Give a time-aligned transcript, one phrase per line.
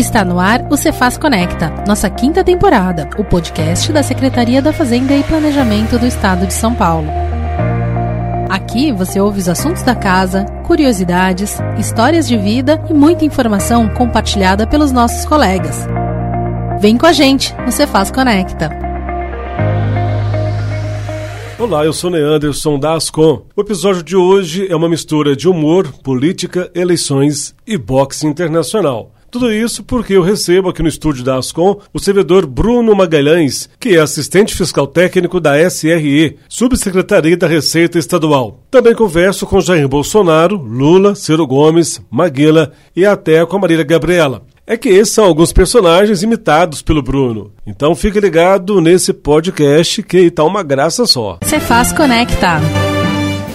[0.00, 5.14] Está no ar o Cefaz Conecta, nossa quinta temporada, o podcast da Secretaria da Fazenda
[5.14, 7.06] e Planejamento do Estado de São Paulo.
[8.48, 14.66] Aqui você ouve os assuntos da casa, curiosidades, histórias de vida e muita informação compartilhada
[14.66, 15.86] pelos nossos colegas.
[16.80, 18.70] Vem com a gente no Cefaz Conecta.
[21.58, 23.42] Olá, eu sou Neanderson da Ascom.
[23.54, 29.10] O episódio de hoje é uma mistura de humor, política, eleições e boxe internacional.
[29.30, 33.90] Tudo isso porque eu recebo aqui no estúdio da Ascom o servidor Bruno Magalhães, que
[33.90, 38.64] é assistente fiscal técnico da SRE, Subsecretaria da Receita Estadual.
[38.70, 44.42] Também converso com Jair Bolsonaro, Lula, Ciro Gomes, Maguila e até com a Marília Gabriela.
[44.66, 47.52] É que esses são alguns personagens imitados pelo Bruno.
[47.66, 51.38] Então fique ligado nesse podcast que está uma graça só.
[51.44, 52.60] Cefaz Conecta.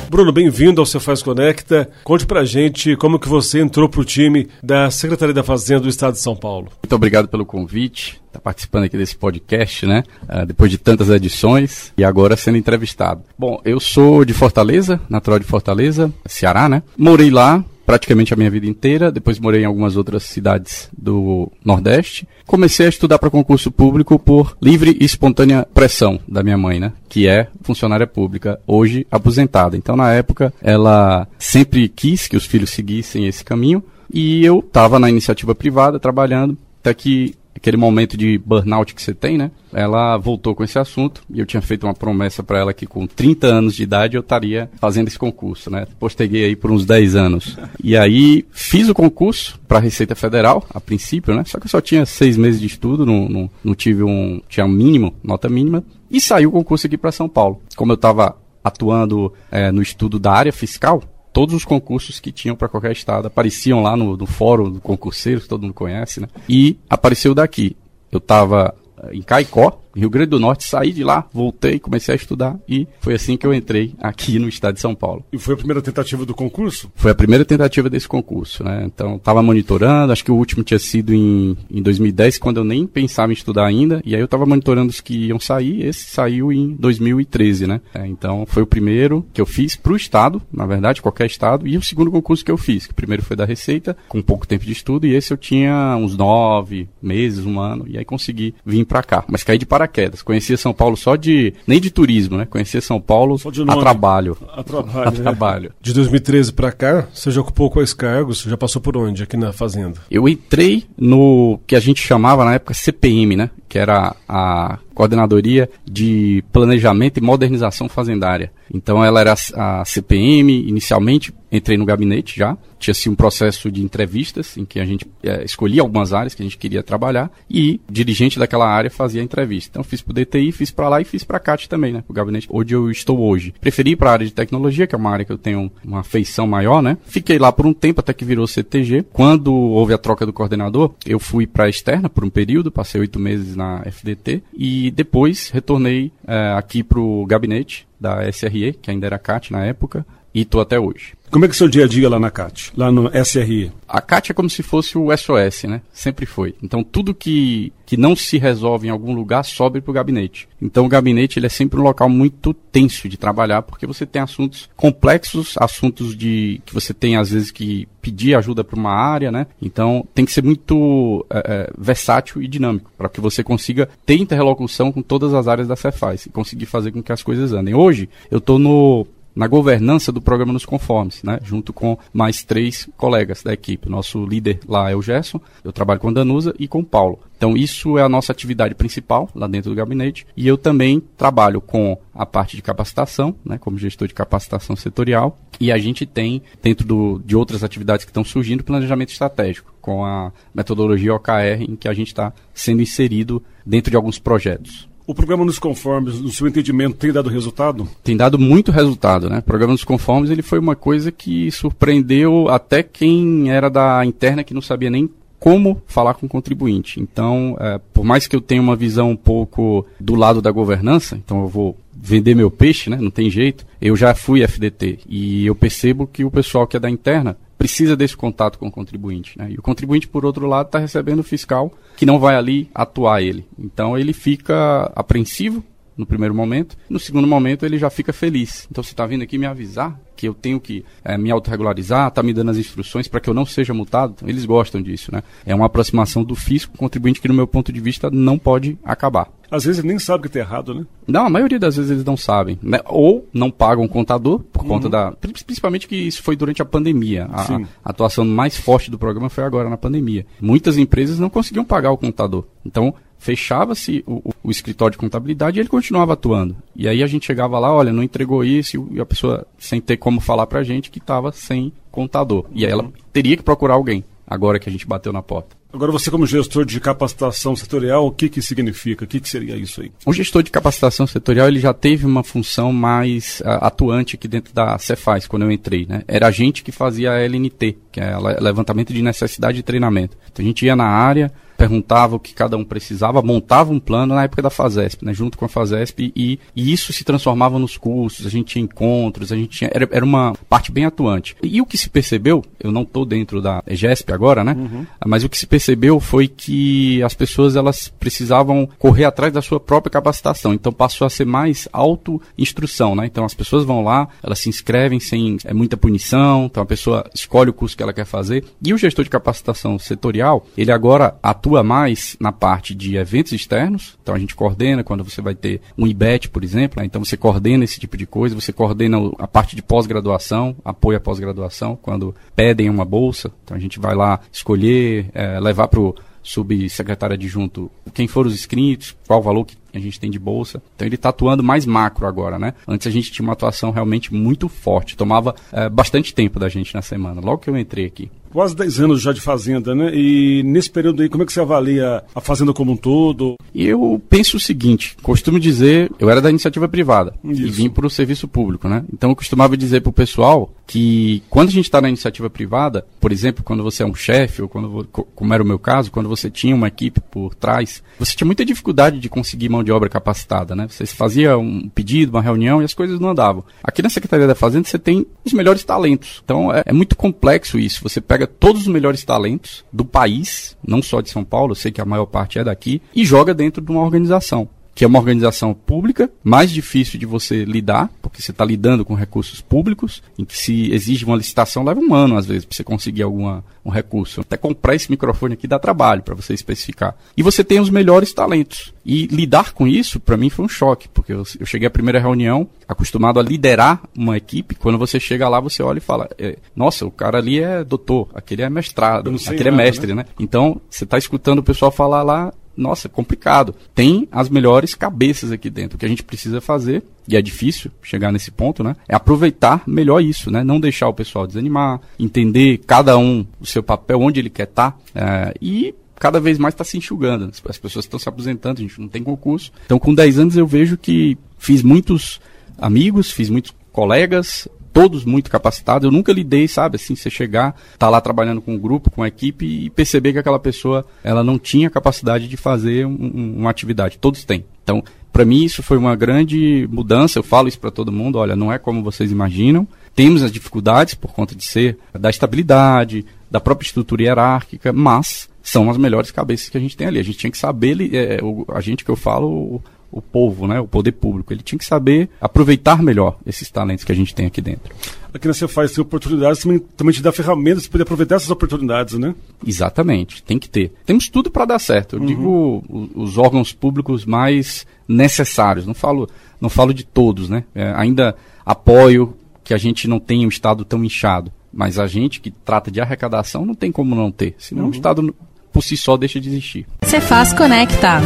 [0.10, 1.90] Bruno, bem-vindo ao Cefaz Conecta.
[2.04, 6.14] Conte pra gente como que você entrou pro time da Secretaria da Fazenda do Estado
[6.14, 6.70] de São Paulo.
[6.84, 10.04] Muito obrigado pelo convite, tá participando aqui desse podcast, né?
[10.24, 13.24] Uh, depois de tantas edições e agora sendo entrevistado.
[13.38, 16.84] Bom, eu sou de Fortaleza, natural de Fortaleza, Ceará, né?
[16.98, 19.12] Morei lá, praticamente a minha vida inteira.
[19.12, 22.28] Depois morei em algumas outras cidades do Nordeste.
[22.46, 26.94] Comecei a estudar para concurso público por livre e espontânea pressão da minha mãe, né?
[27.08, 29.78] Que é funcionária pública, hoje aposentada.
[29.78, 33.84] Então, na época, ela sempre quis que os filhos seguissem esse caminho.
[34.14, 37.36] E eu estava na iniciativa privada trabalhando, até que
[37.66, 39.50] aquele momento de burnout que você tem, né?
[39.74, 43.08] Ela voltou com esse assunto e eu tinha feito uma promessa para ela que com
[43.08, 45.88] 30 anos de idade eu estaria fazendo esse concurso, né?
[46.00, 47.58] Posteguei aí por uns 10 anos.
[47.84, 51.44] E aí fiz o concurso para a Receita Federal, a princípio, né?
[51.48, 54.40] Só que eu só tinha seis meses de estudo, não, não, não tive um.
[54.48, 55.84] tinha um mínimo, nota mínima.
[56.12, 57.62] E saiu o concurso aqui para São Paulo.
[57.76, 61.02] Como eu estava atuando é, no estudo da área fiscal,
[61.36, 65.42] todos os concursos que tinham para qualquer estado apareciam lá no, no fórum do concurseiro,
[65.42, 66.30] que todo mundo conhece, né?
[66.48, 67.76] E apareceu daqui.
[68.10, 68.74] Eu estava
[69.12, 73.14] em Caicó, Rio Grande do Norte, saí de lá, voltei, comecei a estudar e foi
[73.14, 75.24] assim que eu entrei aqui no estado de São Paulo.
[75.32, 76.92] E foi a primeira tentativa do concurso?
[76.96, 78.84] Foi a primeira tentativa desse concurso, né?
[78.86, 82.86] Então, estava monitorando, acho que o último tinha sido em, em 2010, quando eu nem
[82.86, 86.52] pensava em estudar ainda, e aí eu estava monitorando os que iam sair, esse saiu
[86.52, 87.82] em 2013, né?
[87.94, 91.68] É, então, foi o primeiro que eu fiz para o estado, na verdade, qualquer estado,
[91.68, 94.48] e o segundo concurso que eu fiz, que o primeiro foi da Receita, com pouco
[94.48, 98.56] tempo de estudo, e esse eu tinha uns nove meses, um ano, e aí consegui
[98.66, 99.85] vir para cá, mas caí de paraquedas.
[100.24, 101.54] Conhecia São Paulo só de.
[101.68, 102.46] nem de turismo, né?
[102.46, 103.38] Conhecia São Paulo
[103.68, 104.38] a trabalho.
[104.54, 105.08] A trabalho.
[105.08, 105.20] a né?
[105.22, 105.72] trabalho.
[105.82, 108.42] De 2013 para cá, você já ocupou quais cargos?
[108.42, 110.00] Você já passou por onde aqui na Fazenda?
[110.10, 113.50] Eu entrei no que a gente chamava na época CPM, né?
[113.76, 118.54] Que era a Coordenadoria de Planejamento e Modernização Fazendária.
[118.74, 124.58] Então ela era a CPM, inicialmente entrei no gabinete já, tinha-se um processo de entrevistas
[124.58, 128.38] em que a gente é, escolhia algumas áreas que a gente queria trabalhar e dirigente
[128.38, 129.70] daquela área fazia a entrevista.
[129.72, 132.04] Então fiz para o DTI, fiz para lá e fiz para a CAT também, né,
[132.08, 133.54] o gabinete onde eu estou hoje.
[133.62, 136.46] Preferi para a área de tecnologia, que é uma área que eu tenho uma afeição
[136.46, 136.98] maior, né?
[137.06, 139.06] Fiquei lá por um tempo até que virou CTG.
[139.14, 143.00] Quando houve a troca do coordenador, eu fui para a externa por um período, passei
[143.00, 148.92] oito meses na FDT e depois retornei é, aqui para o gabinete da SRE, que
[148.92, 151.14] ainda era CAT na época, e estou até hoje.
[151.32, 153.72] Como é que é o seu dia a dia lá na CAT, lá no SRE?
[153.88, 155.82] A CAT é como se fosse o SOS, né?
[155.92, 156.56] Sempre foi.
[156.62, 160.48] Então tudo que, que não se resolve em algum lugar sobe para o gabinete.
[160.62, 164.22] Então o gabinete ele é sempre um local muito tenso de trabalhar porque você tem
[164.22, 169.32] assuntos complexos, assuntos de que você tem às vezes que pedir ajuda para uma área,
[169.32, 169.48] né?
[169.62, 174.16] Então tem que ser muito é, é, versátil e dinâmico para que você consiga ter
[174.16, 177.74] interlocução com todas as áreas da Cefaz e conseguir fazer com que as coisas andem.
[177.74, 181.40] Hoje eu estou no na governança do programa nos conformes, né?
[181.44, 183.90] Junto com mais três colegas da equipe.
[183.90, 187.20] Nosso líder lá é o Gerson, eu trabalho com a Danusa e com o Paulo.
[187.38, 190.26] Então isso é a nossa atividade principal lá dentro do gabinete.
[190.38, 193.58] E eu também trabalho com a parte de capacitação, né?
[193.58, 195.38] Como gestor de capacitação setorial.
[195.60, 200.06] E a gente tem, dentro do, de outras atividades que estão surgindo, planejamento estratégico, com
[200.06, 204.88] a metodologia OKR, em que a gente está sendo inserido dentro de alguns projetos.
[205.08, 207.88] O programa nos conformes, no seu entendimento, tem dado resultado?
[208.04, 209.40] Tem dado muito resultado, né?
[209.40, 214.44] O programa nos conformes ele foi uma coisa que surpreendeu até quem era da interna
[214.44, 215.10] que não sabia nem
[215.40, 217.00] como falar com o contribuinte.
[217.00, 221.16] Então, é, por mais que eu tenha uma visão um pouco do lado da governança,
[221.16, 222.98] então eu vou vender meu peixe, né?
[223.00, 223.66] Não tem jeito.
[223.80, 227.98] Eu já fui FDT e eu percebo que o pessoal que é da interna precisa
[227.98, 229.40] desse contato com o contribuinte.
[229.40, 229.54] Né?
[229.54, 233.24] E o contribuinte, por outro lado, está recebendo o fiscal que não vai ali atuar
[233.24, 233.44] ele.
[233.58, 235.64] Então ele fica apreensivo
[235.98, 236.78] no primeiro momento.
[236.90, 238.68] No segundo momento, ele já fica feliz.
[238.70, 242.24] Então, você está vindo aqui me avisar que eu tenho que é, me autorregularizar, está
[242.24, 244.16] me dando as instruções para que eu não seja multado.
[244.26, 245.22] Eles gostam disso, né?
[245.46, 249.30] É uma aproximação do fisco contribuinte que, no meu ponto de vista, não pode acabar.
[249.52, 250.86] Às vezes ele nem sabe que está errado, né?
[251.08, 252.58] Não, a maioria das vezes eles não sabem.
[252.64, 252.80] Né?
[252.86, 254.68] Ou não pagam o contador, por uhum.
[254.68, 255.12] conta da.
[255.12, 257.28] Principalmente que isso foi durante a pandemia.
[257.32, 260.26] A, a, atuação mais forte do programa foi agora na pandemia.
[260.42, 262.46] Muitas empresas não conseguiam pagar o contador.
[262.66, 266.56] Então, fechava-se o, o, escritório de contabilidade e ele continuava atuando.
[266.76, 269.98] E aí a gente chegava lá, olha, não entregou isso, e a pessoa, sem ter
[269.98, 272.46] como falar pra gente, que estava sem contador.
[272.54, 272.94] E aí ela uhum.
[273.12, 275.56] teria que procurar alguém, agora que a gente bateu na porta.
[275.76, 279.04] Agora, você como gestor de capacitação setorial, o que que significa?
[279.04, 279.92] O que que seria isso aí?
[280.06, 284.54] O gestor de capacitação setorial, ele já teve uma função mais uh, atuante aqui dentro
[284.54, 286.02] da Cefaz, quando eu entrei, né?
[286.08, 290.16] Era a gente que fazia a LNT, que é levantamento de necessidade de treinamento.
[290.32, 294.14] Então, a gente ia na área, perguntava o que cada um precisava, montava um plano
[294.14, 297.78] na época da FASESP, né, junto com a FASESP, e, e isso se transformava nos
[297.78, 301.36] cursos, a gente tinha encontros, a gente tinha, era, era uma parte bem atuante.
[301.42, 304.86] E, e o que se percebeu, eu não estou dentro da EGESP agora, né, uhum.
[305.06, 309.60] mas o que se percebeu foi que as pessoas elas precisavam correr atrás da sua
[309.60, 314.40] própria capacitação, então passou a ser mais auto-instrução, né, então as pessoas vão lá, elas
[314.40, 318.06] se inscrevem sem é, muita punição, então a pessoa escolhe o curso que ela quer
[318.06, 322.98] fazer, e o gestor de capacitação setorial, ele agora atua atua mais na parte de
[322.98, 326.86] eventos externos, então a gente coordena quando você vai ter um IBET, por exemplo, né?
[326.88, 331.00] então você coordena esse tipo de coisa, você coordena a parte de pós-graduação, apoio à
[331.00, 335.94] pós-graduação, quando pedem uma bolsa, então a gente vai lá escolher, é, levar para o
[336.24, 340.60] subsecretário adjunto quem foram os inscritos, qual o valor que a gente tem de bolsa.
[340.76, 342.56] Então ele está atuando mais macro agora, né?
[342.68, 346.74] Antes a gente tinha uma atuação realmente muito forte, tomava é, bastante tempo da gente
[346.74, 349.92] na semana, logo que eu entrei aqui quase 10 anos já de fazenda, né?
[349.96, 353.38] E nesse período aí, como é que você avalia a fazenda como um todo?
[353.56, 357.42] Eu penso o seguinte, costumo dizer, eu era da iniciativa privada Isso.
[357.44, 358.84] e vim para o serviço público, né?
[358.92, 362.86] Então eu costumava dizer para o pessoal que quando a gente está na iniciativa privada,
[363.00, 366.10] por exemplo, quando você é um chefe, ou quando, como era o meu caso, quando
[366.10, 369.88] você tinha uma equipe por trás, você tinha muita dificuldade de conseguir mão de obra
[369.88, 370.68] capacitada, né?
[370.70, 373.46] Você fazia um pedido, uma reunião e as coisas não andavam.
[373.64, 376.22] Aqui na Secretaria da Fazenda você tem os melhores talentos.
[376.26, 377.82] Então é, é muito complexo isso.
[377.84, 381.56] Você pega pega todos os melhores talentos do país, não só de São Paulo, eu
[381.56, 384.88] sei que a maior parte é daqui, e joga dentro de uma organização que é
[384.88, 390.04] uma organização pública, mais difícil de você lidar, porque você está lidando com recursos públicos,
[390.20, 393.42] em que se exige uma licitação, leva um ano, às vezes, para você conseguir alguma,
[393.64, 394.20] um recurso.
[394.20, 396.94] Até comprar esse microfone aqui dá trabalho para você especificar.
[397.16, 398.74] E você tem os melhores talentos.
[398.86, 402.00] E lidar com isso, para mim, foi um choque, porque eu, eu, cheguei à primeira
[402.00, 404.56] reunião acostumado a liderar uma equipe.
[404.56, 408.10] Quando você chega lá, você olha e fala: é, Nossa, o cara ali é doutor,
[408.14, 410.04] aquele é mestrado, aquele é nada, é mestre, né?
[410.04, 410.06] né?
[410.20, 413.56] Então, você está escutando o pessoal falar lá nossa, é complicado.
[413.74, 415.76] Tem as melhores cabeças aqui dentro.
[415.76, 418.76] O que a gente precisa fazer, e é difícil chegar nesse ponto, né?
[418.88, 420.44] É aproveitar melhor isso, né?
[420.44, 424.72] Não deixar o pessoal desanimar, entender cada um o seu papel, onde ele quer estar,
[424.72, 427.32] tá, é, e cada vez mais está se enxugando.
[427.48, 429.52] As pessoas estão se aposentando, a gente não tem concurso.
[429.66, 432.20] Então, com 10 anos, eu vejo que fiz muitos
[432.58, 435.86] amigos, fiz muitos colegas, todos muito capacitados.
[435.86, 439.08] Eu nunca lidei, sabe, assim, você chegar, tá lá trabalhando com um grupo, com uma
[439.08, 443.98] equipe e perceber que aquela pessoa, ela não tinha capacidade de fazer um, uma atividade.
[443.98, 444.44] Todos têm.
[444.62, 444.84] Então,
[445.14, 447.18] para mim isso foi uma grande mudança.
[447.18, 449.66] Eu falo isso para todo mundo, olha, não é como vocês imaginam.
[449.96, 455.70] Temos as dificuldades por conta de ser da estabilidade, da própria estrutura hierárquica, mas são
[455.70, 457.00] as melhores cabeças que a gente tem ali.
[457.00, 458.20] A gente tinha que saber, é,
[458.54, 459.62] a gente que eu falo,
[459.96, 461.32] o povo, né, o poder público.
[461.32, 464.76] Ele tinha que saber aproveitar melhor esses talentos que a gente tem aqui dentro.
[465.14, 468.96] Aqui na Cefaz tem oportunidades, também, também te dá ferramentas para poder aproveitar essas oportunidades,
[469.00, 469.16] né?
[469.48, 470.74] Exatamente, tem que ter.
[470.86, 471.96] Temos tudo para dar certo.
[471.96, 472.06] Eu uhum.
[472.06, 475.66] digo os, os, órgãos públicos mais necessários.
[475.66, 476.10] Não falo,
[476.42, 477.46] não falo de todos, né?
[477.56, 481.32] É, ainda apoio que a gente não tenha um Estado tão inchado.
[481.54, 484.36] Mas a gente que trata de arrecadação não tem como não ter.
[484.38, 484.70] Senão uhum.
[484.72, 485.16] o Estado
[485.56, 486.68] por si só deixa de existir.
[486.84, 488.02] Cefaz Conecta.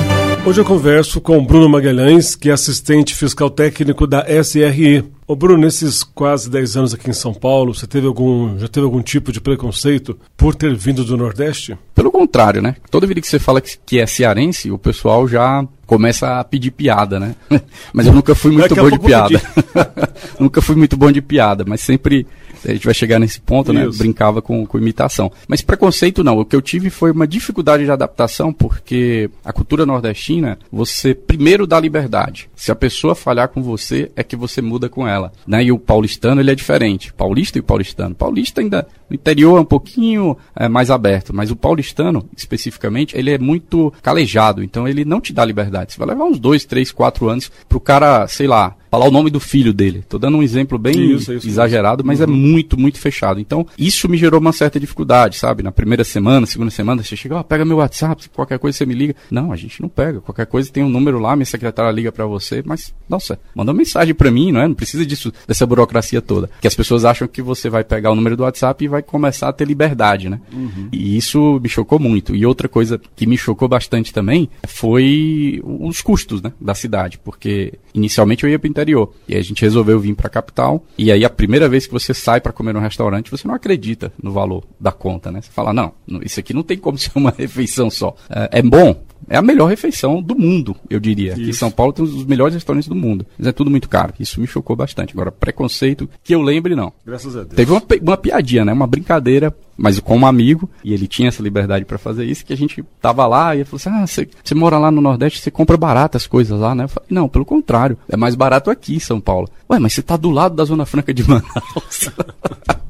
[0.45, 5.03] Hoje eu converso com Bruno Magalhães, que é assistente fiscal técnico da SRE.
[5.25, 8.85] Ô Bruno, nesses quase 10 anos aqui em São Paulo, você teve algum, já teve
[8.85, 11.75] algum tipo de preconceito por ter vindo do Nordeste?
[11.95, 12.75] Pelo contrário, né?
[12.91, 17.19] Toda vez que você fala que é cearense, o pessoal já começa a pedir piada,
[17.19, 17.35] né?
[17.91, 19.41] Mas eu nunca fui muito bom de piada.
[20.39, 22.27] nunca fui muito bom de piada, mas sempre
[22.65, 23.87] A gente vai chegar nesse ponto, né?
[23.97, 25.31] Brincava com, com imitação.
[25.47, 26.39] Mas preconceito não.
[26.39, 31.65] O que eu tive foi uma dificuldade de adaptação, porque a cultura nordestina, você primeiro
[31.65, 32.49] dá liberdade.
[32.55, 35.31] Se a pessoa falhar com você, é que você muda com ela.
[35.45, 35.65] Né?
[35.65, 37.13] E o paulistano, ele é diferente.
[37.13, 38.15] Paulista e paulistano.
[38.15, 43.31] Paulista ainda no interior é um pouquinho é, mais aberto, mas o paulistano, especificamente, ele
[43.31, 44.63] é muito calejado.
[44.63, 45.93] Então ele não te dá liberdade.
[45.93, 49.29] Você vai levar uns dois, três, quatro anos pro cara, sei lá, falar o nome
[49.29, 50.03] do filho dele.
[50.08, 52.34] Tô dando um exemplo bem isso, isso, exagerado, mas é uhum.
[52.34, 53.39] é muito, muito fechado.
[53.39, 55.63] Então, isso me gerou uma certa dificuldade, sabe?
[55.63, 58.86] Na primeira semana, segunda semana, você chega, ó, oh, pega meu WhatsApp, qualquer coisa você
[58.86, 59.15] me liga.
[59.29, 60.19] Não, a gente não pega.
[60.22, 63.77] Qualquer coisa tem um número lá, minha secretária liga para você, mas, nossa, manda uma
[63.77, 64.67] mensagem para mim, não é?
[64.67, 66.50] Não precisa disso, dessa burocracia toda.
[66.62, 69.50] Que as pessoas acham que você vai pegar o número do WhatsApp e vai começar
[69.50, 70.39] a ter liberdade, né?
[70.51, 70.89] Uhum.
[70.91, 72.36] E isso me chocou muito.
[72.36, 77.74] E outra coisa que me chocou bastante também foi os custos, né, da cidade, porque
[77.99, 79.13] inicialmente eu ia pro interior.
[79.27, 80.83] E aí a gente resolveu vir para a capital.
[80.97, 84.11] E aí a primeira vez que você sai para comer num restaurante, você não acredita
[84.21, 85.41] no valor da conta, né?
[85.41, 88.15] Você fala, não, isso aqui não tem como ser uma refeição só.
[88.29, 91.33] É, é bom, é a melhor refeição do mundo, eu diria.
[91.33, 91.41] Isso.
[91.41, 93.25] Aqui em São Paulo tem os melhores restaurantes do mundo.
[93.37, 94.13] Mas é tudo muito caro.
[94.19, 95.13] Isso me chocou bastante.
[95.13, 96.93] Agora, preconceito, que eu lembre, não.
[97.05, 97.55] Graças a Deus.
[97.55, 98.73] Teve uma, uma piadinha, né?
[98.73, 102.51] Uma brincadeira, mas com um amigo, e ele tinha essa liberdade para fazer isso, que
[102.51, 105.50] a gente tava lá e ele falou assim: Ah, você mora lá no Nordeste, você
[105.50, 106.83] compra barato as coisas lá, né?
[106.83, 109.50] Eu falei, não, pelo contrário, é mais barato aqui em São Paulo.
[109.69, 112.09] Ué, mas você tá do lado da Zona Franca de Manaus.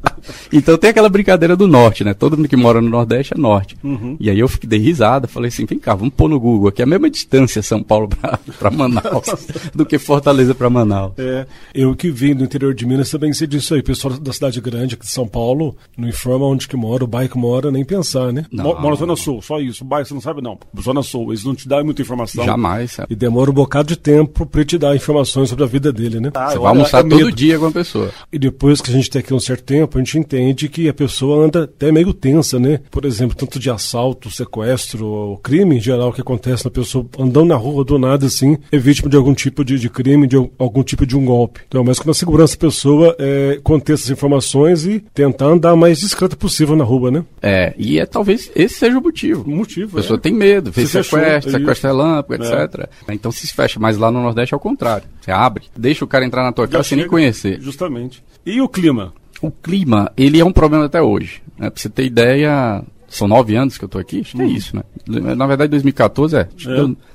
[0.52, 2.14] Então tem aquela brincadeira do norte, né?
[2.14, 3.78] Todo mundo que mora no Nordeste é norte.
[3.84, 4.18] Uhum.
[4.20, 6.82] E aí eu fiquei, dei risada, falei assim, vem cá, vamos pôr no Google aqui,
[6.82, 8.10] é a mesma distância São Paulo
[8.60, 9.28] para Manaus
[9.74, 11.14] do que Fortaleza para Manaus.
[11.18, 13.84] É, eu que vim do interior de Minas também sei disso aí.
[13.84, 17.30] Pessoal da cidade grande aqui de São Paulo não informa onde que mora, o bairro
[17.30, 18.46] que mora, nem pensar, né?
[18.52, 18.64] Não.
[18.64, 19.84] Mora na Zona Sul, só isso.
[19.84, 20.58] O bairro você não sabe não.
[20.82, 22.44] Zona Sul, eles não te dão muita informação.
[22.44, 22.92] Jamais.
[22.94, 23.14] Sabe?
[23.14, 26.32] E demora um bocado de tempo para te dar informações sobre a vida dele, né?
[26.34, 28.12] Ah, você vai almoçar é todo dia com a pessoa.
[28.32, 30.94] E depois que a gente tem aqui um certo tempo, a gente entende que a
[30.94, 32.80] pessoa anda até meio tensa, né?
[32.90, 37.50] Por exemplo, tanto de assalto, sequestro, ou crime em geral que acontece na pessoa andando
[37.50, 40.84] na rua do nada assim, é vítima de algum tipo de, de crime, de algum
[40.84, 41.62] tipo de um golpe.
[41.68, 46.00] Então, mas que na segurança a pessoa é, conter essas informações e tentar andar mais
[46.00, 47.24] discreta possível na rua, né?
[47.42, 49.44] É, e é talvez esse seja o motivo.
[49.44, 50.22] O motivo, A pessoa é.
[50.22, 52.90] tem medo, fez se sequestro, fechou, sequestro é lâmpada, etc.
[53.08, 53.14] É.
[53.14, 55.08] Então se fecha, mas lá no Nordeste é o contrário.
[55.22, 57.60] Você abre, deixa o cara entrar na tua casa sem nem conhecer.
[57.62, 58.24] Justamente.
[58.46, 59.14] E o clima?
[59.42, 61.42] O clima, ele é um problema até hoje.
[61.58, 61.70] Né?
[61.70, 64.52] Pra você ter ideia, são nove anos que eu estou aqui, acho que é uhum.
[64.52, 64.84] isso, né?
[65.36, 66.48] Na verdade, 2014 é, é.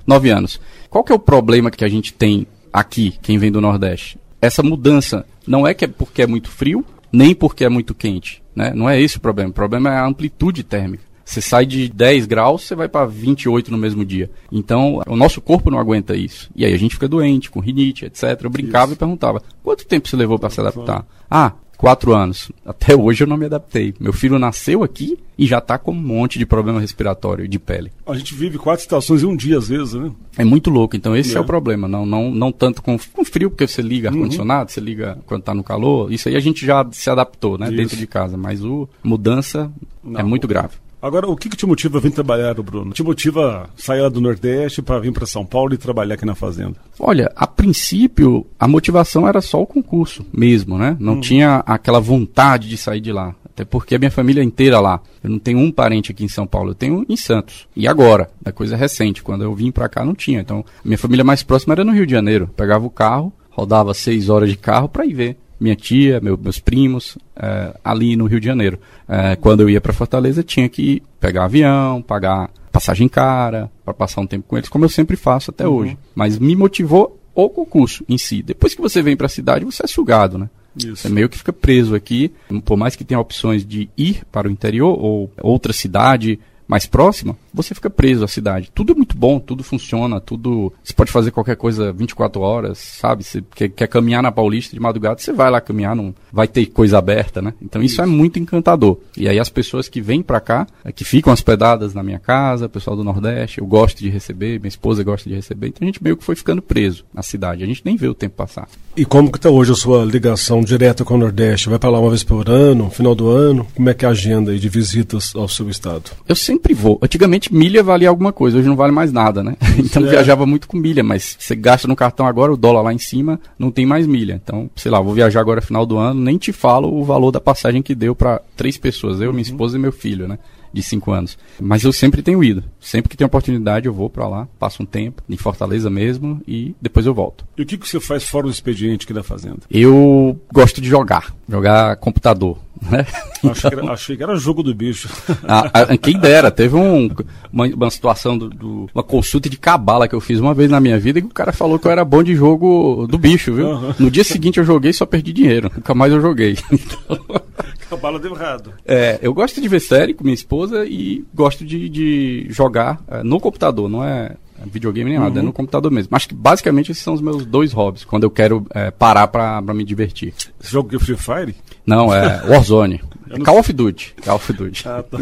[0.06, 0.60] nove anos.
[0.90, 4.18] Qual que é o problema que a gente tem aqui, quem vem do Nordeste?
[4.40, 8.42] Essa mudança não é que é porque é muito frio, nem porque é muito quente,
[8.54, 8.72] né?
[8.74, 9.50] Não é esse o problema.
[9.50, 11.04] O problema é a amplitude térmica.
[11.24, 14.30] Você sai de 10 graus, você vai para 28 no mesmo dia.
[14.52, 16.50] Então, o nosso corpo não aguenta isso.
[16.54, 18.38] E aí a gente fica doente, com rinite, etc.
[18.42, 18.94] Eu brincava isso.
[18.94, 21.06] e perguntava: quanto tempo você levou para se adaptar?
[21.30, 21.52] Ah,
[21.84, 22.50] quatro anos.
[22.64, 23.94] Até hoje eu não me adaptei.
[24.00, 27.92] Meu filho nasceu aqui e já está com um monte de problema respiratório de pele.
[28.06, 30.10] A gente vive quatro estações em um dia, às vezes, né?
[30.38, 30.96] É muito louco.
[30.96, 31.86] Então esse é, é o problema.
[31.86, 34.16] Não, não, não tanto com, com frio, porque você liga uhum.
[34.16, 36.10] ar-condicionado, você liga quando está no calor.
[36.10, 37.66] Isso aí a gente já se adaptou, né?
[37.66, 37.76] Isso.
[37.76, 38.34] Dentro de casa.
[38.38, 39.70] Mas o mudança
[40.02, 40.20] não.
[40.20, 40.76] é muito grave.
[41.04, 42.92] Agora, o que, que te motiva a vir trabalhar, Bruno?
[42.92, 46.24] Te motiva a sair lá do Nordeste para vir para São Paulo e trabalhar aqui
[46.24, 46.76] na fazenda?
[46.98, 50.96] Olha, a princípio, a motivação era só o concurso mesmo, né?
[50.98, 51.20] Não hum.
[51.20, 53.34] tinha aquela vontade de sair de lá.
[53.44, 54.98] Até porque a minha família é inteira lá.
[55.22, 57.68] Eu não tenho um parente aqui em São Paulo, eu tenho em Santos.
[57.76, 58.30] E agora?
[58.42, 59.22] É coisa recente.
[59.22, 60.40] Quando eu vim para cá, não tinha.
[60.40, 62.48] Então, minha família mais próxima era no Rio de Janeiro.
[62.56, 66.58] Pegava o carro, rodava seis horas de carro para ir ver minha tia, meu, meus
[66.58, 68.78] primos, é, ali no Rio de Janeiro.
[69.08, 74.20] É, quando eu ia para Fortaleza, tinha que pegar avião, pagar passagem cara, para passar
[74.20, 75.74] um tempo com eles, como eu sempre faço até uhum.
[75.74, 75.98] hoje.
[76.14, 78.42] Mas me motivou o concurso em si.
[78.42, 80.48] Depois que você vem para a cidade, você é sugado, né?
[80.76, 80.96] Isso.
[80.96, 82.32] Você meio que fica preso aqui,
[82.64, 87.36] por mais que tenha opções de ir para o interior ou outra cidade, mais próxima,
[87.52, 88.70] você fica preso à cidade.
[88.74, 90.72] Tudo é muito bom, tudo funciona, tudo.
[90.82, 93.22] Você pode fazer qualquer coisa 24 horas, sabe?
[93.22, 96.66] Você quer, quer caminhar na Paulista de madrugada, você vai lá caminhar, não vai ter
[96.66, 97.54] coisa aberta, né?
[97.60, 98.98] Então isso, isso é muito encantador.
[99.16, 102.66] E aí as pessoas que vêm para cá, é, que ficam hospedadas na minha casa,
[102.66, 105.86] o pessoal do Nordeste, eu gosto de receber, minha esposa gosta de receber, então a
[105.86, 107.62] gente meio que foi ficando preso na cidade.
[107.62, 108.68] A gente nem vê o tempo passar.
[108.96, 111.68] E como que está hoje a sua ligação direta com o Nordeste?
[111.68, 113.66] Vai para lá uma vez por ano, final do ano?
[113.74, 116.12] Como é que é a agenda de visitas ao seu estado?
[116.28, 116.98] Eu sempre sempre vou.
[117.02, 119.56] Antigamente milha valia alguma coisa, hoje não vale mais nada, né?
[119.78, 120.10] Então É.
[120.10, 123.40] viajava muito com milha, mas você gasta no cartão agora, o dólar lá em cima,
[123.58, 124.40] não tem mais milha.
[124.42, 127.40] Então, sei lá, vou viajar agora final do ano, nem te falo o valor da
[127.40, 130.38] passagem que deu para três pessoas, eu, minha esposa e meu filho, né?
[130.72, 131.38] De cinco anos.
[131.60, 132.64] Mas eu sempre tenho ido.
[132.80, 136.74] Sempre que tem oportunidade, eu vou para lá, passo um tempo, em Fortaleza mesmo, e
[136.82, 137.44] depois eu volto.
[137.56, 139.60] E o que, que você faz fora do expediente aqui da fazenda?
[139.70, 143.06] Eu gosto de jogar, jogar computador, né?
[143.50, 145.08] Achei que, era, achei que era jogo do bicho.
[145.46, 147.08] A- a- quem dera, teve um-
[147.52, 150.80] uma, uma situação, do, do- uma consulta de cabala que eu fiz uma vez na
[150.80, 153.70] minha vida e o cara falou que eu era bom de jogo do bicho, viu?
[153.70, 153.94] Aham.
[153.98, 155.70] No dia seguinte eu joguei e só perdi dinheiro.
[155.74, 156.56] Nunca mais eu joguei.
[157.86, 158.72] Então, A bala deu errado.
[158.86, 163.22] é, eu gosto de ver série com minha esposa e gosto de, de jogar é,
[163.22, 164.32] no computador, não é
[164.64, 166.14] videogame nem nada, é no computador mesmo.
[166.16, 169.60] Acho que basicamente esses são os meus dois hobbies, quando eu quero é, parar pra,
[169.62, 170.32] pra me divertir.
[170.60, 171.04] Você joga o que?
[171.04, 171.54] Free Fire?
[171.86, 173.00] Não, é Warzone.
[173.26, 174.14] Não Call of Duty.
[174.24, 174.88] Call of Duty.
[174.88, 175.18] Ah, tá.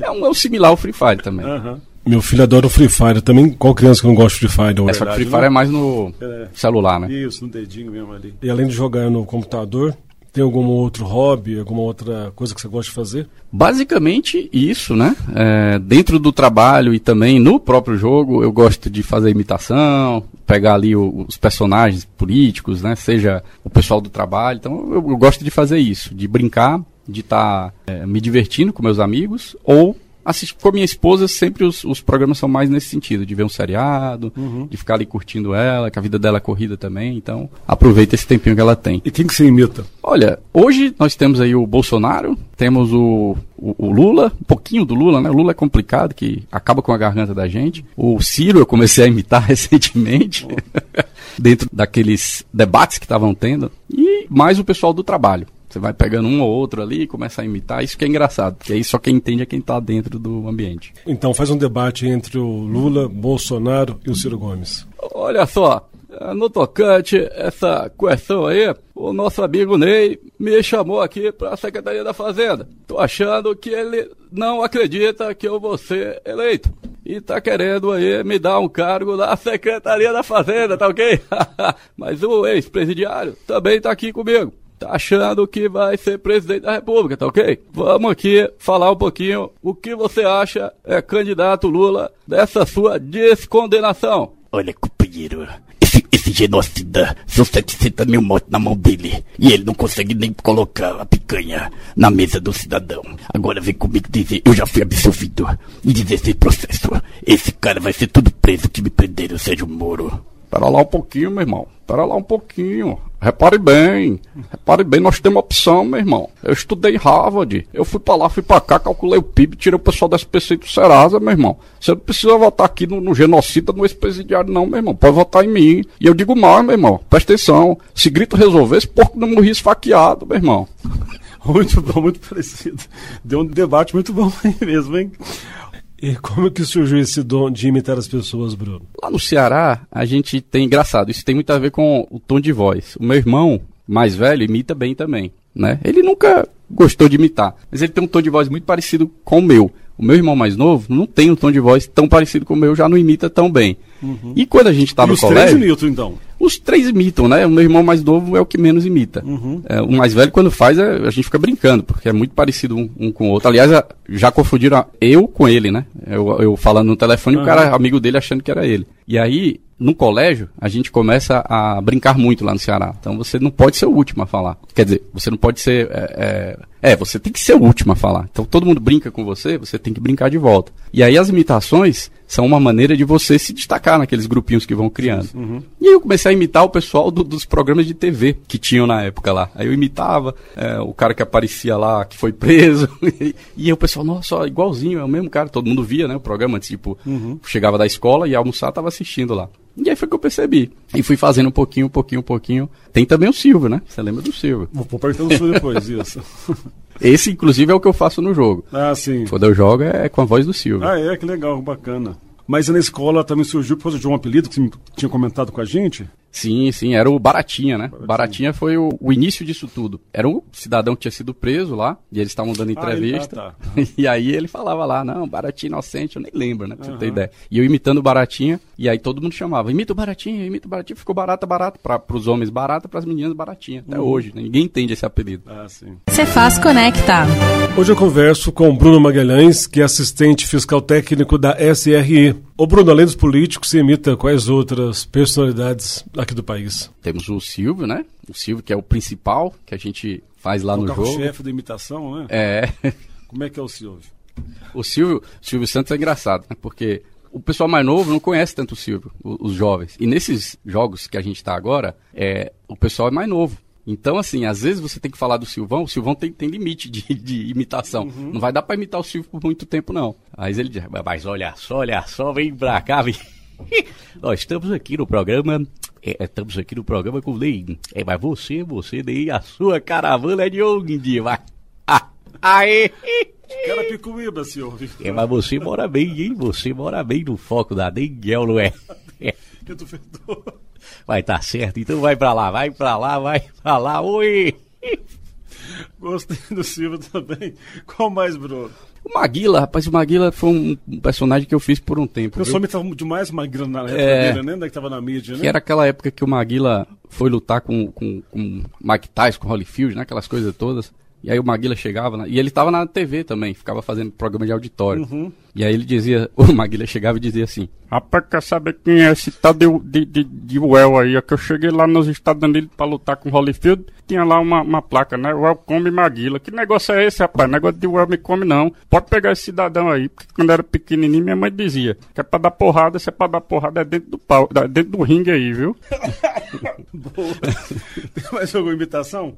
[0.00, 1.46] É um, é um similar ao Free Fire também.
[1.46, 1.80] Aham.
[2.06, 3.22] Meu filho adora o Free Fire.
[3.22, 4.80] Também, qual criança que não gosta de Free Fire?
[4.80, 4.90] hoje?
[4.90, 5.46] É, só que Free Fire né?
[5.46, 6.48] é mais no É.
[6.52, 7.10] celular, né?
[7.10, 8.34] Isso, no dedinho mesmo ali.
[8.42, 9.96] E além de jogar no computador,
[10.34, 13.28] tem algum outro hobby, alguma outra coisa que você gosta de fazer?
[13.52, 15.14] Basicamente isso, né?
[15.32, 20.74] É, dentro do trabalho e também no próprio jogo, eu gosto de fazer imitação, pegar
[20.74, 22.96] ali os personagens políticos, né?
[22.96, 24.56] Seja o pessoal do trabalho.
[24.56, 27.72] Então eu, eu gosto de fazer isso, de brincar, de estar
[28.04, 31.28] me divertindo com meus amigos ou assistir com a minha esposa.
[31.28, 34.32] Sempre os, os programas são mais nesse sentido, de ver um seriado,
[34.70, 37.16] de ficar ali curtindo ela, que a vida dela é corrida também.
[37.16, 39.02] Então aproveita esse tempinho que ela tem.
[39.04, 39.84] E quem que você imita?
[40.02, 44.94] Olha, hoje nós temos aí o Bolsonaro, temos o, o, o Lula, um pouquinho do
[44.94, 45.30] Lula, né?
[45.30, 47.84] O Lula é complicado, que acaba com a garganta da gente.
[47.96, 50.46] O Ciro eu comecei a imitar recentemente,
[51.38, 53.70] dentro daqueles debates que estavam tendo.
[53.90, 55.46] E mais o pessoal do trabalho.
[55.74, 57.82] Você vai pegando um ou outro ali e começa a imitar.
[57.82, 60.94] Isso que é engraçado, porque aí só quem entende é quem está dentro do ambiente.
[61.04, 64.86] Então faz um debate entre o Lula, Bolsonaro e o Ciro Gomes.
[65.12, 65.90] Olha só,
[66.36, 72.04] no tocante essa questão aí, o nosso amigo Ney me chamou aqui para a Secretaria
[72.04, 72.68] da Fazenda.
[72.86, 76.72] Tô achando que ele não acredita que eu vou ser eleito.
[77.04, 81.20] E tá querendo aí me dar um cargo na Secretaria da Fazenda, tá ok?
[81.98, 84.52] Mas o ex-presidiário também tá aqui comigo.
[84.78, 87.60] Tá achando que vai ser presidente da República, tá ok?
[87.72, 94.32] Vamos aqui falar um pouquinho o que você acha, é, candidato Lula, dessa sua descondenação.
[94.50, 95.46] Olha, companheiro,
[95.80, 99.24] esse, esse genocida, são 700 mil mortes na mão dele.
[99.38, 103.02] E ele não consegue nem colocar a picanha na mesa do cidadão.
[103.32, 105.46] Agora vem comigo dizer, eu já fui absolvido.
[105.84, 106.90] E dizer esse processo,
[107.24, 110.24] esse cara vai ser tudo preso que me prenderam, Sérgio Moro.
[110.54, 111.66] Pera lá um pouquinho, meu irmão.
[111.84, 112.96] Pera lá um pouquinho.
[113.20, 114.20] Repare bem.
[114.52, 116.30] Repare bem, nós temos opção, meu irmão.
[116.44, 117.66] Eu estudei em Harvard.
[117.74, 120.58] Eu fui pra lá, fui pra cá, calculei o PIB, tirei o pessoal da SPC
[120.58, 121.58] do Serasa, meu irmão.
[121.80, 124.94] Você não precisa votar aqui no, no genocida, no ex-presidiário, não, meu irmão.
[124.94, 125.84] Pode votar em mim.
[126.00, 127.00] E eu digo mais, meu irmão.
[127.10, 127.76] Presta atenção.
[127.92, 130.68] Se grito resolver, esse porco não morria esfaqueado, meu irmão.
[131.44, 132.82] Muito bom, muito parecido.
[133.22, 135.12] Deu um debate muito bom aí mesmo, hein?
[136.00, 138.82] E como é que surgiu esse dom de imitar as pessoas, Bruno?
[139.02, 142.40] Lá no Ceará, a gente tem engraçado, isso tem muito a ver com o tom
[142.40, 142.96] de voz.
[142.96, 145.78] O meu irmão mais velho imita bem também, né?
[145.84, 149.38] Ele nunca gostou de imitar, mas ele tem um tom de voz muito parecido com
[149.38, 149.70] o meu.
[149.96, 152.56] O meu irmão mais novo não tem um tom de voz tão parecido com o
[152.56, 153.76] meu, já não imita tão bem.
[154.34, 156.14] E quando a gente tá e no os colégio, três Newton, então.
[156.44, 157.46] Os três imitam, né?
[157.46, 159.22] O meu irmão mais novo é o que menos imita.
[159.68, 162.76] É, o mais velho, quando faz, é- a gente fica brincando, porque é muito parecido
[162.76, 163.48] um, um com o outro.
[163.48, 165.84] Aliás, a- já confundiram a- eu com ele, né?
[166.06, 168.86] Eu, eu falando no telefone, o cara, amigo dele, achando que era ele.
[169.06, 172.94] E aí, no colégio, a gente começa a brincar muito lá no Ceará.
[172.98, 174.56] Então você não pode ser o último a falar.
[174.74, 175.88] Quer dizer, você não pode ser.
[175.90, 178.26] É, é, é, você tem que ser o último a falar.
[178.30, 180.70] Então todo mundo brinca com você, você tem que brincar de volta.
[180.92, 184.88] E aí as imitações são uma maneira de você se destacar naqueles grupinhos que vão
[184.90, 185.28] criando.
[185.80, 188.86] E aí eu comecei a imitar o pessoal do- dos programas de TV que tinham
[188.86, 189.50] na época lá.
[189.54, 192.88] Aí eu imitava é, o cara que aparecia lá, que foi preso.
[193.20, 195.48] e, e aí o pessoal, nossa, igualzinho, é o mesmo cara.
[195.48, 196.96] Todo mundo via, né, o programa, tipo,
[197.46, 199.48] chegava da escola e ia almoçar, tava assistindo lá.
[199.76, 200.70] E aí foi que eu percebi.
[200.94, 202.70] E fui fazendo um pouquinho, um pouquinho, um pouquinho.
[202.92, 203.82] Tem também o Silvio, né?
[203.88, 204.68] Você lembra do Silvio?
[204.72, 206.20] Vou vou perguntando isso depois, isso.
[207.00, 208.64] Esse, inclusive, é o que eu faço no jogo.
[208.72, 209.24] Ah, sim.
[209.28, 210.86] Quando eu jogo é com a voz do Silvio.
[210.86, 212.16] Ah, é, que legal, bacana.
[212.46, 215.60] Mas na escola também surgiu por causa de um apelido que você tinha comentado com
[215.60, 216.08] a gente?
[216.34, 217.86] Sim, sim, era o Baratinha, né?
[217.86, 220.00] Baratinha, Baratinha foi o, o, início disso tudo.
[220.12, 223.40] Era um cidadão que tinha sido preso lá, e eles estavam dando entrevista.
[223.40, 223.88] Ah, tá, tá.
[223.96, 226.74] e aí ele falava lá, não, Baratinha inocente, eu nem lembro, né?
[226.74, 226.92] Pra uhum.
[226.94, 227.30] você ter ideia.
[227.48, 230.70] E eu imitando o Baratinha, e aí todo mundo chamava, imita o Baratinha, imita o
[230.70, 233.84] Baratinha, ficou barata, barata, para pros homens barata, pras meninas baratinha.
[233.86, 234.04] Até uhum.
[234.04, 234.42] hoje, né?
[234.42, 235.44] Ninguém entende esse apelido.
[235.46, 235.96] Ah, sim.
[236.08, 237.26] Você faz conecta.
[237.78, 242.34] Hoje eu converso com Bruno Magalhães, que é assistente fiscal técnico da SRE.
[242.56, 246.88] Ô Bruno, além dos políticos, você imita quais outras personalidades aqui do país?
[247.02, 248.04] Temos o Silvio, né?
[248.28, 251.02] O Silvio, que é o principal que a gente faz lá o no jogo.
[251.02, 252.26] O chefe da imitação, né?
[252.28, 252.72] É.
[253.26, 254.08] Como é que é o Silvio?
[254.72, 256.56] O Silvio, Silvio Santos é engraçado, né?
[256.62, 259.96] Porque o pessoal mais novo não conhece tanto o Silvio, os jovens.
[259.98, 263.58] E nesses jogos que a gente está agora, é, o pessoal é mais novo.
[263.86, 266.90] Então, assim, às vezes você tem que falar do Silvão, o Silvão tem, tem limite
[266.90, 268.04] de, de imitação.
[268.04, 268.32] Uhum.
[268.32, 270.16] Não vai dar para imitar o Silvio por muito tempo, não.
[270.36, 273.14] Aí ele diz, mas olha só, olha só, vem pra cá, vem.
[274.20, 275.62] Nós estamos aqui no programa.
[276.02, 277.78] É, é, estamos aqui no programa com o Lei.
[277.94, 281.20] É, mas você, você, daí a sua caravana é de onde?
[281.20, 281.38] Vai.
[281.86, 282.08] Ah,
[282.40, 282.90] aê!
[283.66, 284.76] Cara picuíba, senhor.
[285.00, 286.34] É, mas você mora bem, hein?
[286.34, 288.72] Você mora bem no foco da Denguel, não é?
[289.20, 289.34] é.
[289.64, 289.86] Que tu
[291.06, 294.54] Vai tá certo, então vai pra lá, vai pra lá, vai pra lá, oi!
[295.98, 297.54] Gostei do Silva também.
[297.86, 298.70] Qual mais, Bruno?
[299.04, 302.40] O Maguila, rapaz, o Maguila foi um personagem que eu fiz por um tempo.
[302.40, 304.66] Eu só me tava demais Maguila na época é, dele, né?
[304.66, 305.40] Que tava na mídia, né?
[305.40, 309.48] Que era aquela época que o Maguila foi lutar com, com, com Mike Tyson, com
[309.48, 310.02] Holyfield, né?
[310.02, 310.90] Aquelas coisas todas.
[311.22, 312.28] E aí o Maguila chegava, na...
[312.28, 315.06] e ele estava na TV também, ficava fazendo programa de auditório.
[315.10, 315.30] Uhum.
[315.54, 319.12] E aí ele dizia, o Maguila chegava e dizia assim, Rapaz, quer saber quem é
[319.12, 321.14] esse tal de, de, de, de Well aí?
[321.14, 324.62] É que eu cheguei lá nos Estados Unidos pra lutar com Holyfield, tinha lá uma,
[324.62, 325.32] uma placa, né?
[325.32, 326.40] Welcome Maguila.
[326.40, 327.48] Que negócio é esse, rapaz?
[327.48, 328.74] Negócio de Well me come não.
[328.90, 332.40] Pode pegar esse cidadão aí, porque quando era pequenininho minha mãe dizia que é pra
[332.40, 335.52] dar porrada, se é pra dar porrada é dentro do pau, dentro do ringue aí,
[335.52, 335.76] viu?
[336.92, 337.34] Boa.
[338.12, 339.36] Tem mais alguma imitação?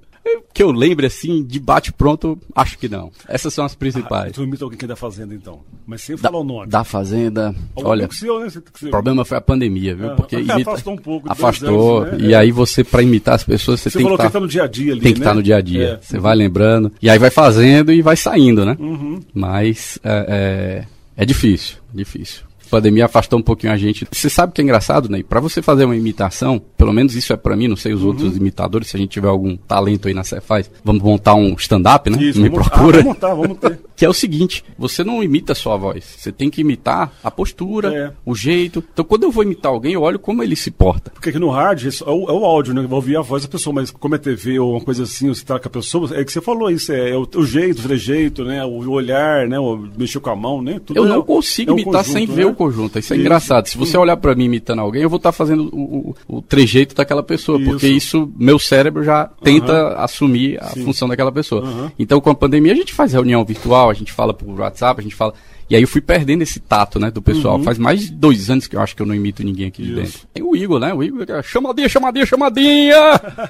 [0.53, 3.13] Que eu lembre assim, de bate pronto, acho que não.
[3.29, 4.31] Essas são as principais.
[4.31, 6.69] Ah, tu imita alguém que é da Fazenda então, mas sem falar o nome.
[6.69, 8.63] Da Fazenda, Algum olha, né?
[8.83, 10.13] o problema foi a pandemia, viu?
[10.13, 11.31] Ah, Porque imita, afastou um pouco.
[11.31, 12.29] Afastou, anos, né?
[12.29, 12.37] e é.
[12.37, 14.31] aí você, para imitar as pessoas, você, você tem que estar...
[14.31, 15.39] Tá, no dia a dia ali, Tem que estar tá né?
[15.39, 15.99] no dia a dia, é.
[16.01, 18.77] você vai lembrando, e aí vai fazendo e vai saindo, né?
[18.79, 19.21] Uhum.
[19.35, 20.85] Mas é,
[21.17, 24.07] é, é difícil, difícil pandemia afastou um pouquinho a gente.
[24.11, 25.23] Você sabe que é engraçado, né?
[25.23, 28.09] Para você fazer uma imitação, pelo menos isso é para mim, não sei os uhum.
[28.09, 32.11] outros imitadores, se a gente tiver algum talento aí na Cefaz, vamos montar um stand-up,
[32.11, 32.23] né?
[32.23, 32.99] Isso, Me vamos, procura.
[32.99, 33.81] Ah, vamos montar, vamos ter.
[33.97, 37.31] que é o seguinte, você não imita só a voz, você tem que imitar a
[37.31, 38.13] postura, é.
[38.25, 38.85] o jeito.
[38.93, 41.11] Então, quando eu vou imitar alguém, eu olho como ele se porta.
[41.13, 42.83] Porque aqui no rádio é o, é o áudio, né?
[42.83, 45.29] Eu vou ouvir a voz da pessoa, mas como é TV ou uma coisa assim,
[45.29, 47.79] você tá com a pessoa, é que você falou isso, é, é o, o, jeito,
[47.79, 48.63] o trejeito, né?
[48.65, 49.59] O, olhar, né?
[49.59, 50.79] O mexer com a mão, né?
[50.85, 52.35] Tudo eu não é consigo imitar conjunto, sem né?
[52.35, 52.99] ver o conjunto.
[52.99, 53.67] Isso é engraçado engraçado.
[53.69, 56.43] Se você olhar para mim imitando alguém, eu vou estar tá fazendo o, o, o,
[56.43, 57.71] trejeito daquela pessoa, isso.
[57.71, 59.99] porque isso, meu cérebro já tenta uhum.
[59.99, 60.85] assumir a Sim.
[60.85, 61.63] função daquela pessoa.
[61.63, 61.91] Uhum.
[61.99, 65.03] Então, com a pandemia, a gente faz reunião virtual, a gente fala por WhatsApp, a
[65.03, 65.35] gente fala.
[65.69, 67.57] E aí eu fui perdendo esse tato, né, do pessoal.
[67.57, 67.65] Uhum.
[67.65, 69.95] Faz mais de dois anos que eu acho que eu não imito ninguém aqui de
[69.95, 70.21] dentro.
[70.33, 70.95] Tem o Igor, né?
[70.95, 72.97] O Igor, chamadinha, chamadinha, chamadinha!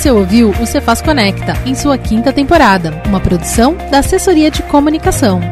[0.00, 5.42] Você ouviu o Cefaz Conecta em sua quinta temporada, uma produção da Assessoria de Comunicação.